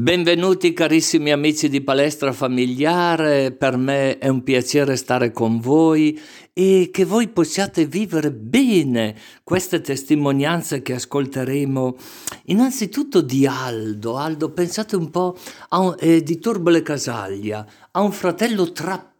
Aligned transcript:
Benvenuti 0.00 0.72
carissimi 0.74 1.32
amici 1.32 1.68
di 1.68 1.80
Palestra 1.80 2.32
Familiare, 2.32 3.50
per 3.50 3.76
me 3.76 4.18
è 4.18 4.28
un 4.28 4.44
piacere 4.44 4.94
stare 4.94 5.32
con 5.32 5.58
voi 5.58 6.16
e 6.52 6.90
che 6.92 7.04
voi 7.04 7.26
possiate 7.26 7.84
vivere 7.84 8.30
bene 8.30 9.16
queste 9.42 9.80
testimonianze 9.80 10.82
che 10.82 10.94
ascolteremo. 10.94 11.96
Innanzitutto 12.44 13.20
di 13.20 13.44
Aldo, 13.44 14.16
Aldo 14.16 14.52
pensate 14.52 14.94
un 14.94 15.10
po' 15.10 15.36
un, 15.70 15.96
eh, 15.98 16.22
di 16.22 16.38
Turbole 16.38 16.82
Casaglia, 16.82 17.66
ha 17.90 18.00
un 18.00 18.12
fratello 18.12 18.70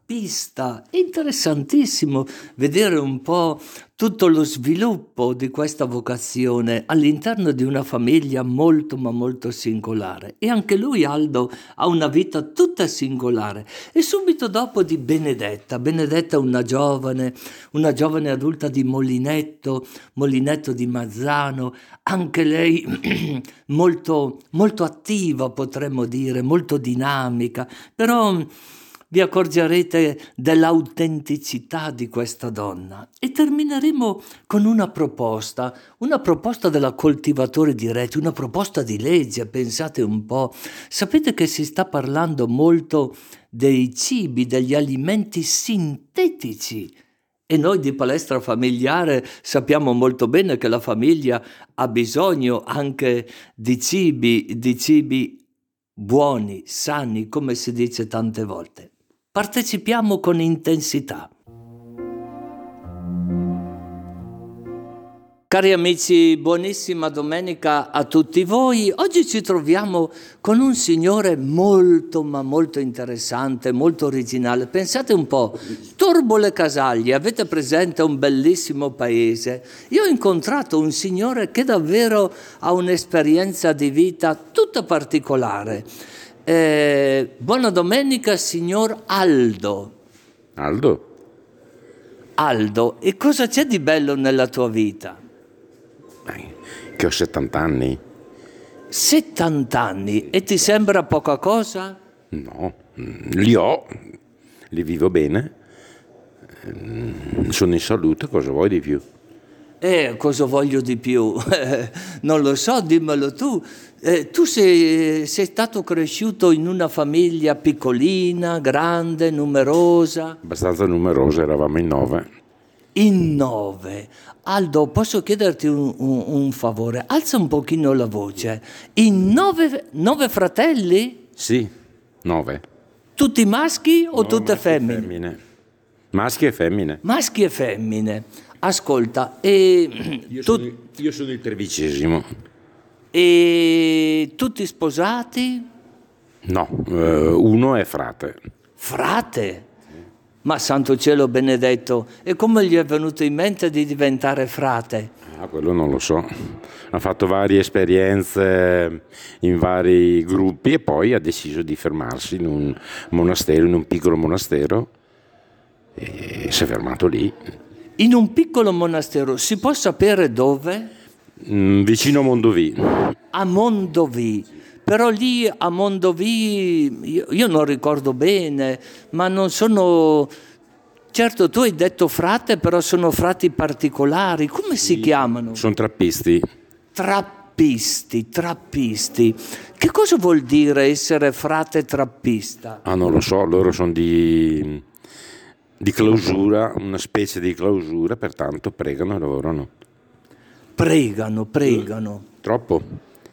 trappista, 0.08 0.82
interessantissimo 0.92 2.24
vedere 2.54 2.98
un 2.98 3.20
po' 3.20 3.60
tutto 3.94 4.26
lo 4.28 4.42
sviluppo 4.42 5.34
di 5.34 5.50
questa 5.50 5.84
vocazione 5.84 6.84
all'interno 6.86 7.50
di 7.50 7.62
una 7.62 7.82
famiglia 7.82 8.42
molto 8.42 8.96
ma 8.96 9.10
molto 9.10 9.50
singolare. 9.50 10.36
E 10.38 10.48
anche 10.48 10.76
lui, 10.76 11.04
Aldo, 11.04 11.50
ha 11.74 11.86
una 11.86 12.06
vita 12.06 12.40
tutta 12.40 12.86
singolare. 12.86 13.66
E 13.92 14.00
subito 14.00 14.48
dopo 14.48 14.82
di 14.82 14.96
Benedetta. 14.96 15.78
Benedetta 15.78 16.38
una 16.38 16.62
giovane, 16.62 17.34
una 17.72 17.92
giovane 17.92 18.30
adulta 18.30 18.68
di 18.68 18.84
Molinetto, 18.84 19.86
Molinetto 20.14 20.72
di 20.72 20.86
Mazzano, 20.86 21.74
anche 22.04 22.44
lei 22.44 23.42
molto, 23.66 24.38
molto 24.52 24.84
attiva, 24.84 25.50
potremmo 25.50 26.06
dire, 26.06 26.40
molto 26.40 26.78
dinamica, 26.78 27.68
però 27.94 28.42
vi 29.10 29.20
accorgerete 29.20 30.20
dell'autenticità 30.34 31.90
di 31.90 32.08
questa 32.08 32.50
donna. 32.50 33.08
E 33.18 33.32
termineremo 33.32 34.22
con 34.46 34.64
una 34.64 34.90
proposta, 34.90 35.74
una 35.98 36.18
proposta 36.20 36.68
della 36.68 36.92
coltivatore 36.92 37.74
diretti, 37.74 38.18
una 38.18 38.32
proposta 38.32 38.82
di 38.82 38.98
legge, 38.98 39.46
pensate 39.46 40.02
un 40.02 40.26
po'. 40.26 40.52
Sapete 40.88 41.32
che 41.34 41.46
si 41.46 41.64
sta 41.64 41.86
parlando 41.86 42.46
molto 42.46 43.16
dei 43.48 43.94
cibi, 43.94 44.46
degli 44.46 44.74
alimenti 44.74 45.42
sintetici. 45.42 46.94
E 47.50 47.56
noi 47.56 47.80
di 47.80 47.94
palestra 47.94 48.40
familiare 48.40 49.24
sappiamo 49.40 49.94
molto 49.94 50.28
bene 50.28 50.58
che 50.58 50.68
la 50.68 50.80
famiglia 50.80 51.42
ha 51.76 51.88
bisogno 51.88 52.62
anche 52.62 53.26
di 53.54 53.80
cibi, 53.80 54.58
di 54.58 54.76
cibi 54.76 55.42
buoni, 55.94 56.64
sani, 56.66 57.30
come 57.30 57.54
si 57.54 57.72
dice 57.72 58.06
tante 58.06 58.44
volte. 58.44 58.92
Partecipiamo 59.38 60.18
con 60.18 60.40
intensità. 60.40 61.30
Cari 65.46 65.72
amici, 65.72 66.36
buonissima 66.36 67.08
domenica 67.08 67.92
a 67.92 68.02
tutti 68.02 68.42
voi. 68.42 68.92
Oggi 68.92 69.24
ci 69.24 69.40
troviamo 69.40 70.10
con 70.40 70.58
un 70.58 70.74
signore 70.74 71.36
molto 71.36 72.24
ma 72.24 72.42
molto 72.42 72.80
interessante, 72.80 73.70
molto 73.70 74.06
originale. 74.06 74.66
Pensate 74.66 75.12
un 75.12 75.28
po', 75.28 75.56
Torbole 75.94 76.52
Casaglie, 76.52 77.14
avete 77.14 77.44
presente 77.44 78.02
un 78.02 78.18
bellissimo 78.18 78.90
paese? 78.90 79.62
Io 79.90 80.02
ho 80.02 80.06
incontrato 80.06 80.80
un 80.80 80.90
signore 80.90 81.52
che 81.52 81.62
davvero 81.62 82.34
ha 82.58 82.72
un'esperienza 82.72 83.72
di 83.72 83.90
vita 83.90 84.34
tutta 84.34 84.82
particolare. 84.82 85.84
Eh, 86.50 87.34
buona 87.36 87.68
domenica, 87.68 88.38
signor 88.38 89.02
Aldo. 89.04 89.92
Aldo? 90.54 91.16
Aldo, 92.36 92.98
e 93.00 93.18
cosa 93.18 93.46
c'è 93.48 93.66
di 93.66 93.78
bello 93.78 94.14
nella 94.14 94.46
tua 94.46 94.70
vita? 94.70 95.20
Che 96.96 97.06
ho 97.06 97.10
70 97.10 97.58
anni. 97.58 97.98
70 98.88 99.78
anni 99.78 100.30
e 100.30 100.42
ti 100.42 100.56
sembra 100.56 101.02
poca 101.02 101.36
cosa? 101.36 101.98
No, 102.30 102.74
mm, 102.98 103.30
li 103.32 103.54
ho, 103.54 103.86
li 104.70 104.82
vivo 104.82 105.10
bene, 105.10 105.52
mm, 106.66 107.50
sono 107.50 107.74
in 107.74 107.80
salute, 107.80 108.26
cosa 108.26 108.50
vuoi 108.50 108.70
di 108.70 108.80
più? 108.80 108.98
Eh, 109.80 110.16
cosa 110.16 110.44
voglio 110.44 110.80
di 110.80 110.96
più? 110.96 111.34
non 112.22 112.40
lo 112.40 112.56
so, 112.56 112.80
dimmelo 112.80 113.32
tu. 113.32 113.62
Eh, 114.00 114.30
tu 114.30 114.44
sei, 114.44 115.26
sei, 115.26 115.44
stato 115.46 115.82
cresciuto 115.82 116.52
in 116.52 116.68
una 116.68 116.86
famiglia 116.86 117.56
piccolina, 117.56 118.60
grande, 118.60 119.32
numerosa? 119.32 120.38
Abbastanza 120.40 120.86
numerosa, 120.86 121.42
eravamo 121.42 121.78
in 121.78 121.86
nove. 121.88 122.30
In 122.92 123.34
nove. 123.34 124.08
Aldo, 124.44 124.86
posso 124.86 125.22
chiederti 125.22 125.66
un, 125.66 125.94
un, 125.98 126.24
un 126.26 126.52
favore? 126.52 127.04
Alza 127.08 127.38
un 127.38 127.48
pochino 127.48 127.92
la 127.92 128.06
voce. 128.06 128.62
In 128.94 129.32
nove, 129.32 129.86
nove 129.92 130.28
fratelli? 130.28 131.26
Sì, 131.34 131.68
nove. 132.22 132.60
Tutti 133.14 133.44
maschi 133.44 134.06
o 134.08 134.22
no, 134.22 134.28
tutte 134.28 134.56
femmine? 134.56 135.00
femmine? 135.00 135.38
Maschi 136.10 136.46
e 136.46 136.52
femmine. 136.52 136.98
Maschi 137.02 137.42
e 137.42 137.50
femmine. 137.50 138.22
Ascolta, 138.60 139.38
e 139.40 139.88
io, 140.28 140.42
tu... 140.44 140.54
sono, 140.54 140.72
io 140.96 141.10
sono 141.10 141.32
il 141.32 141.40
tredicesimo. 141.40 142.24
E 143.10 144.32
tutti 144.36 144.66
sposati? 144.66 145.66
No, 146.40 146.84
eh, 146.88 147.26
uno 147.26 147.74
è 147.74 147.84
frate. 147.84 148.36
Frate? 148.74 149.66
Ma 150.42 150.58
santo 150.58 150.96
cielo 150.96 151.28
benedetto, 151.28 152.06
e 152.22 152.34
come 152.34 152.64
gli 152.64 152.76
è 152.76 152.84
venuto 152.84 153.22
in 153.22 153.34
mente 153.34 153.70
di 153.70 153.84
diventare 153.84 154.46
frate? 154.46 155.10
Ah, 155.38 155.46
quello 155.46 155.72
non 155.72 155.90
lo 155.90 155.98
so. 155.98 156.26
Ha 156.90 156.98
fatto 156.98 157.26
varie 157.26 157.60
esperienze 157.60 159.02
in 159.40 159.58
vari 159.58 160.24
gruppi 160.24 160.72
e 160.72 160.78
poi 160.78 161.12
ha 161.12 161.18
deciso 161.18 161.60
di 161.62 161.76
fermarsi 161.76 162.36
in 162.36 162.46
un 162.46 162.74
monastero, 163.10 163.66
in 163.66 163.74
un 163.74 163.86
piccolo 163.86 164.16
monastero, 164.16 164.88
e 165.94 166.46
si 166.50 166.62
è 166.62 166.66
fermato 166.66 167.06
lì 167.08 167.32
in 168.00 168.14
un 168.14 168.32
piccolo 168.32 168.72
monastero, 168.72 169.36
si 169.36 169.58
può 169.58 169.72
sapere 169.72 170.32
dove? 170.32 170.88
Mm, 171.50 171.82
vicino 171.82 172.20
a 172.20 172.22
Mondovì. 172.22 172.74
A 173.30 173.44
Mondovì. 173.44 174.44
Però 174.82 175.10
lì 175.10 175.46
a 175.46 175.68
Mondovì 175.68 177.12
io, 177.12 177.26
io 177.30 177.46
non 177.46 177.64
ricordo 177.64 178.14
bene, 178.14 178.80
ma 179.10 179.28
non 179.28 179.50
sono... 179.50 180.28
Certo, 181.10 181.50
tu 181.50 181.60
hai 181.60 181.74
detto 181.74 182.08
frate, 182.08 182.58
però 182.58 182.80
sono 182.80 183.10
frati 183.10 183.50
particolari. 183.50 184.46
Come 184.46 184.76
si 184.76 184.94
sì, 184.94 185.00
chiamano? 185.00 185.54
Sono 185.54 185.74
trappisti. 185.74 186.40
Trappisti, 186.92 188.28
trappisti. 188.28 189.34
Che 189.76 189.90
cosa 189.90 190.16
vuol 190.16 190.40
dire 190.40 190.84
essere 190.84 191.32
frate 191.32 191.84
trappista? 191.84 192.80
Ah, 192.82 192.94
non 192.94 193.12
lo 193.12 193.20
so, 193.20 193.44
loro 193.44 193.72
sono 193.72 193.92
di 193.92 194.86
di 195.80 195.92
clausura, 195.92 196.72
una 196.76 196.98
specie 196.98 197.38
di 197.38 197.54
clausura, 197.54 198.16
pertanto 198.16 198.72
pregano 198.72 199.14
e 199.14 199.18
lavorano. 199.20 199.68
Pregano, 200.78 201.44
pregano. 201.44 202.22
Troppo. 202.40 202.80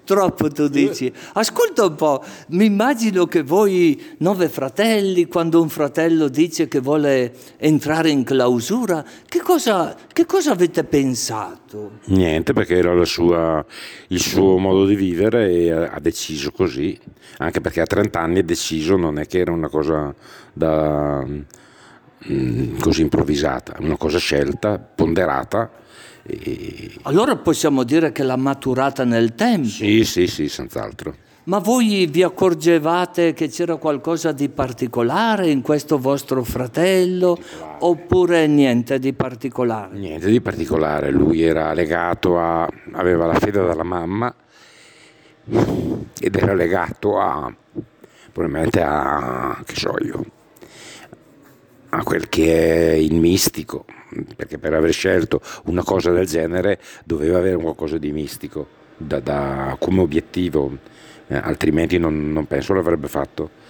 Troppo 0.03 0.50
tu 0.50 0.67
dici. 0.67 1.13
Ascolta 1.33 1.85
un 1.85 1.94
po', 1.94 2.23
mi 2.50 2.66
immagino 2.66 3.28
che 3.28 3.44
voi 3.44 4.16
nove 4.17 4.50
fratelli, 4.50 5.28
quando 5.28 5.61
un 5.61 5.69
fratello 5.69 6.28
dice 6.28 6.67
che 6.67 6.79
vuole 6.79 7.35
entrare 7.57 8.09
in 8.09 8.23
clausura, 8.23 9.05
che 9.28 9.41
cosa, 9.41 9.95
che 10.11 10.25
cosa 10.25 10.53
avete 10.53 10.85
pensato? 10.85 12.00
Niente, 12.05 12.53
perché 12.53 12.78
era 12.78 13.05
sua, 13.05 13.63
il 14.07 14.19
suo 14.19 14.57
modo 14.57 14.88
di 14.88 14.95
vivere 14.95 15.51
e 15.51 15.72
ha 15.72 16.00
deciso 16.00 16.50
così, 16.50 16.97
anche 17.38 17.61
perché 17.61 17.81
a 17.81 17.85
30 17.85 18.19
anni 18.19 18.39
è 18.39 18.44
deciso, 18.44 18.95
non 18.95 19.19
è 19.19 19.28
che 19.28 19.38
era 19.38 19.51
una 19.51 19.69
cosa 19.69 20.11
da 20.51 21.23
Mm, 22.31 22.79
così 22.79 23.01
improvvisata, 23.01 23.75
una 23.81 23.97
cosa 23.97 24.17
scelta, 24.17 24.79
ponderata. 24.79 25.69
Allora 27.03 27.36
possiamo 27.36 27.84
dire 27.84 28.12
che 28.12 28.24
l'ha 28.24 28.36
maturata 28.36 29.03
nel 29.03 29.36
tempo? 29.36 29.68
Sì, 29.68 30.03
sì, 30.03 30.28
sì, 30.28 30.50
senz'altro. 30.50 31.16
Ma 31.46 31.59
voi 31.59 32.08
vi 32.08 32.24
accorgevate 32.24 33.34
che 33.34 33.49
c'era 33.49 33.76
qualcosa 33.76 34.32
di 34.32 34.49
particolare 34.49 35.52
in 35.52 35.61
questo 35.61 35.99
vostro 35.99 36.44
fratello 36.44 37.38
oppure 37.78 38.47
niente 38.47 38.97
di 38.97 39.14
particolare? 39.14 39.96
Niente 39.96 40.28
di 40.28 40.41
particolare, 40.41 41.11
lui 41.11 41.44
era 41.44 41.72
legato 41.73 42.40
a, 42.40 42.67
aveva 42.94 43.28
la 43.28 43.35
fede 43.35 43.64
dalla 43.64 43.84
mamma 43.84 44.34
ed 45.47 46.35
era 46.35 46.55
legato 46.55 47.20
a, 47.20 47.53
probabilmente 48.32 48.82
a, 48.82 49.61
che 49.64 49.76
so 49.76 49.94
io, 50.03 50.26
a 51.90 52.02
quel 52.02 52.28
che 52.28 52.90
è 52.90 52.94
il 52.94 53.14
mistico, 53.14 53.85
perché 54.35 54.58
per 54.58 54.73
aver 54.73 54.94
scelto 54.94 55.41
una 55.66 55.84
cosa 55.84 56.12
del 56.12 56.26
genere 56.26 56.79
doveva 57.03 57.38
avere 57.38 57.58
qualcosa 57.58 57.97
di 57.97 58.12
mistico 58.12 58.67
da, 58.97 59.20
da, 59.20 59.76
come 59.79 60.02
obiettivo, 60.02 60.78
eh, 61.28 61.35
altrimenti 61.35 61.97
non, 61.97 62.32
non 62.32 62.47
penso 62.47 62.73
l'avrebbe 62.73 63.08
fatto 63.08 63.64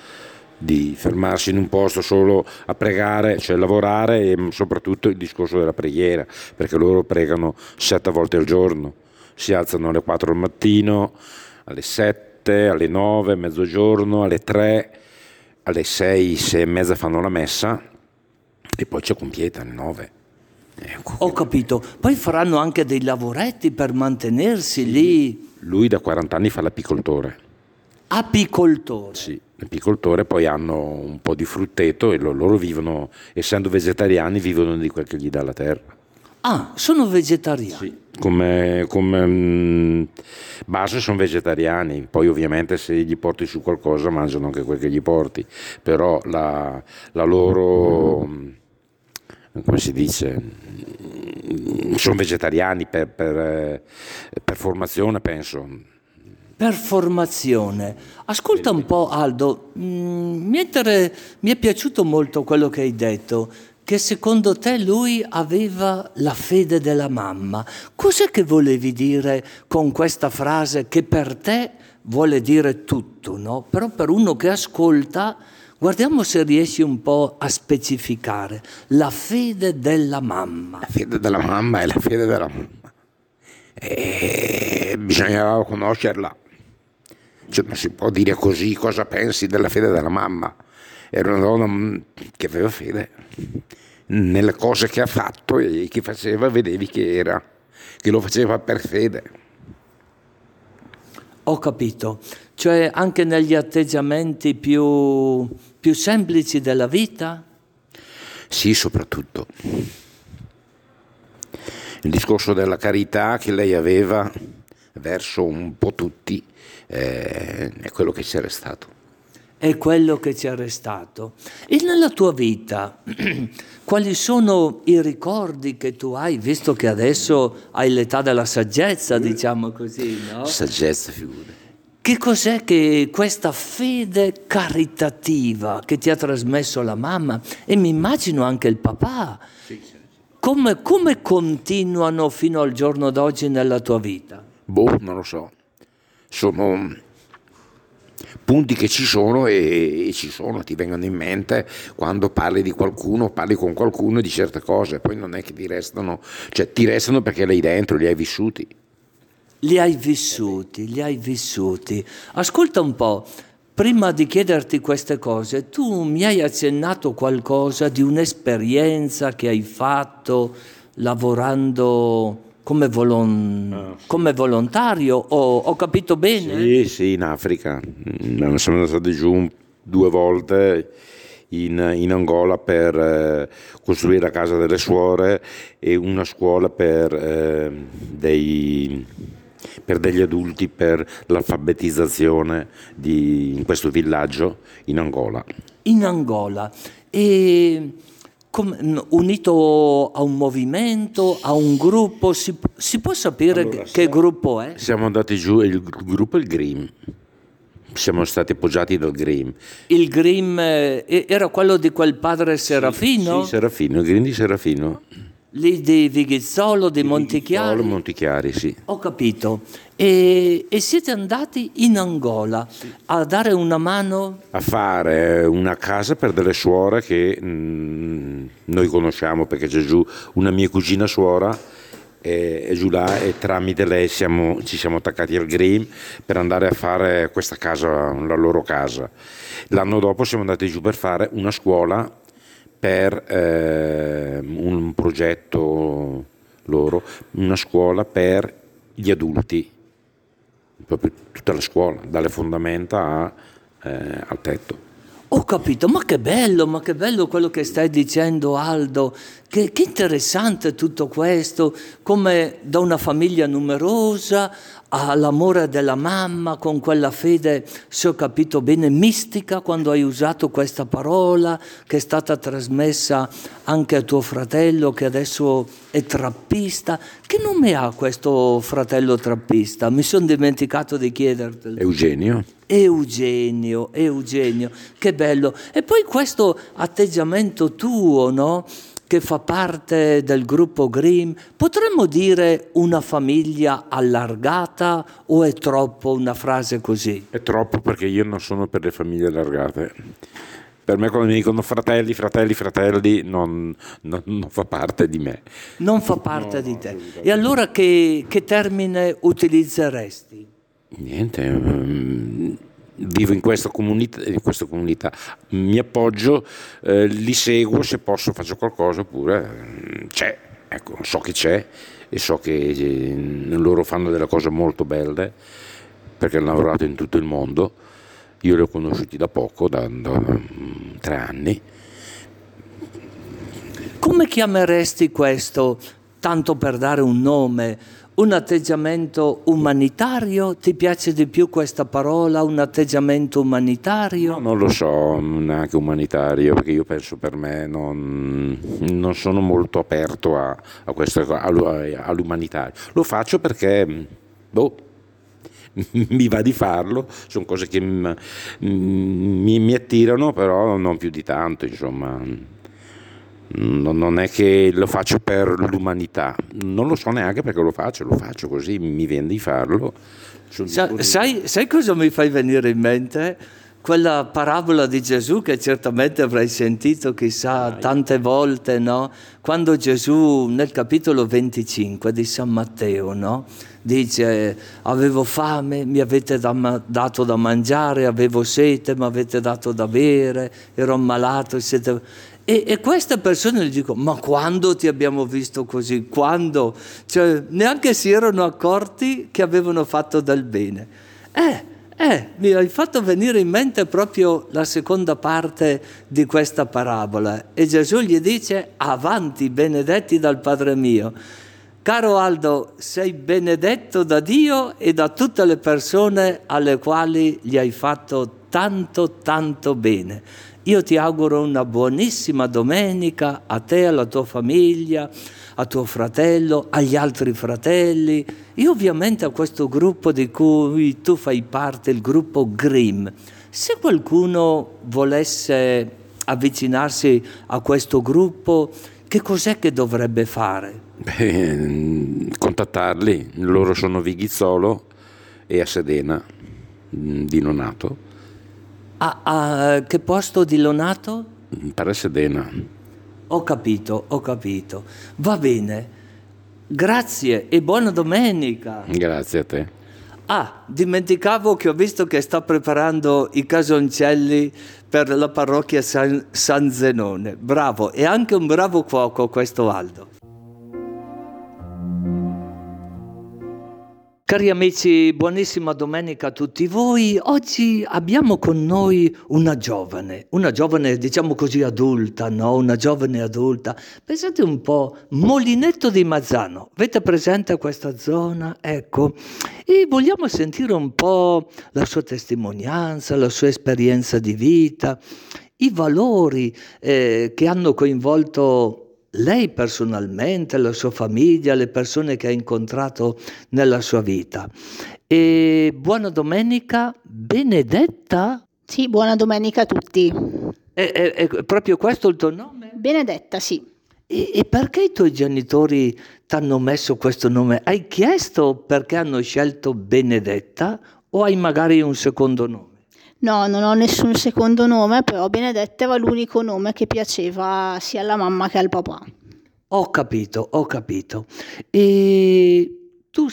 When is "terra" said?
35.54-35.95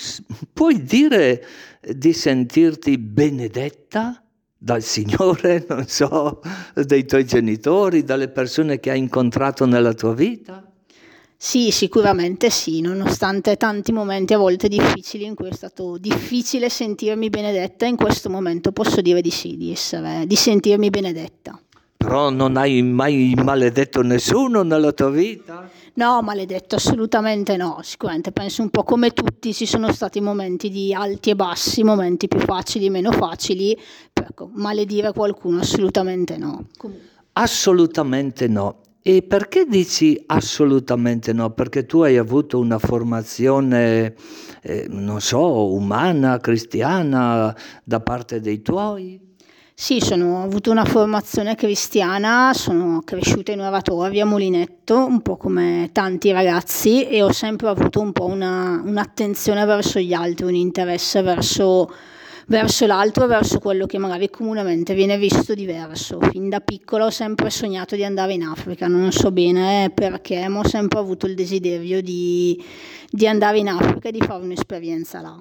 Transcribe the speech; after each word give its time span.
puoi 0.53 0.83
dire 0.83 1.45
di 1.81 2.13
sentirti 2.13 2.97
benedetta 2.97 4.23
dal 4.57 4.83
Signore, 4.83 5.65
non 5.69 5.87
so, 5.87 6.41
dai 6.75 7.05
tuoi 7.05 7.27
genitori, 7.27 8.05
dalle 8.05 8.29
persone 8.29 8.79
che 8.79 8.91
hai 8.91 8.99
incontrato 8.99 9.67
nella 9.67 9.93
tua 9.93 10.15
vita? 10.15 10.72
Sì, 11.45 11.73
sicuramente 11.73 12.51
sì, 12.51 12.81
nonostante 12.81 13.57
tanti 13.57 13.91
momenti 13.91 14.33
a 14.33 14.39
volte 14.39 14.69
difficili 14.69 15.25
in 15.25 15.35
cui 15.35 15.49
è 15.49 15.53
stato 15.53 15.99
difficile 15.99 16.69
sentirmi 16.69 17.31
benedetta, 17.31 17.85
in 17.85 17.97
questo 17.97 18.31
momento 18.31 18.71
posso 18.71 19.01
dire 19.01 19.21
di 19.21 19.33
sì, 19.33 19.57
di, 19.57 19.73
essere, 19.73 20.25
di 20.25 20.37
sentirmi 20.37 20.89
benedetta. 20.89 21.61
Però 21.97 22.31
non 22.31 22.57
hai 22.57 22.81
mai 22.83 23.35
maledetto 23.43 24.03
nessuno 24.03 24.63
nella 24.63 24.93
tua 24.93 25.11
vita? 25.11 25.69
No, 25.95 26.23
maledetto 26.23 26.77
assolutamente 26.77 27.57
no, 27.57 27.81
sicuramente 27.83 28.31
penso 28.31 28.63
un 28.63 28.71
po' 28.71 28.85
come 28.85 29.11
tutti 29.11 29.53
ci 29.53 29.67
sono 29.67 29.93
stati 29.93 30.21
momenti 30.21 30.71
di 30.71 30.95
alti 30.95 31.31
e 31.31 31.35
bassi, 31.35 31.83
momenti 31.83 32.29
più 32.29 32.39
facili, 32.39 32.89
meno 32.89 33.11
facili, 33.11 33.77
ecco, 34.13 34.49
maledire 34.55 35.13
qualcuno 35.13 35.59
assolutamente 35.59 36.37
no. 36.37 36.67
Comunque. 36.77 37.11
Assolutamente 37.33 38.47
no. 38.47 38.82
E 39.05 39.23
perché 39.23 39.67
dici 39.67 40.23
assolutamente 40.27 41.33
no? 41.33 41.51
Perché 41.51 41.87
tu 41.87 42.03
hai 42.03 42.19
avuto 42.19 42.61
una 42.61 42.79
formazione, 42.79 44.15
eh, 44.63 44.87
non 44.89 45.21
so, 45.21 45.73
umana, 45.73 46.39
cristiana 46.39 47.53
da 47.83 47.99
parte 47.99 48.39
dei 48.39 48.63
tuoi? 48.63 49.19
Sì, 49.75 50.01
sono, 50.01 50.39
ho 50.39 50.45
avuto 50.45 50.71
una 50.71 50.85
formazione 50.85 51.57
cristiana, 51.57 52.53
sono 52.55 53.01
cresciuta 53.05 53.51
in 53.51 53.59
oratoria 53.59 54.23
a 54.23 54.27
Molinetto, 54.27 55.05
un 55.05 55.21
po' 55.21 55.37
come 55.37 55.89
tanti 55.91 56.31
ragazzi, 56.31 57.05
e 57.05 57.23
ho 57.23 57.33
sempre 57.33 57.67
avuto 57.67 58.01
un 58.01 58.13
po' 58.13 58.27
una, 58.27 58.81
un'attenzione 58.85 59.65
verso 59.65 59.99
gli 59.99 60.13
altri, 60.13 60.45
un 60.45 60.55
interesse 60.55 61.23
verso 61.23 61.93
verso 62.47 62.87
l'altro, 62.87 63.27
verso 63.27 63.59
quello 63.59 63.87
che 63.87 63.99
magari 63.99 64.31
comunemente 64.31 64.95
viene 64.95 65.19
visto 65.19 65.55
diverso. 65.55 66.19
Fin 66.21 66.49
da 66.49 66.61
piccolo 66.61 67.07
ho 67.07 67.11
sempre 67.11 67.51
sognato 67.51 67.97
di 67.97 68.05
andare 68.05 68.33
in 68.33 68.45
Africa, 68.45 68.87
non 68.87 69.11
so 69.13 69.31
bene 69.31 69.91
perché, 69.95 70.47
ma 70.49 70.61
ho 70.61 70.69
sempre 70.69 70.99
avuto 70.99 71.27
il 71.27 71.35
desiderio 71.35 72.01
di, 72.01 72.63
di 73.11 73.27
andare 73.27 73.59
in 73.59 73.69
Africa 73.69 74.09
e 74.09 74.13
di 74.13 74.21
fare 74.21 74.43
un'esperienza 74.43 75.21
là. 75.21 75.41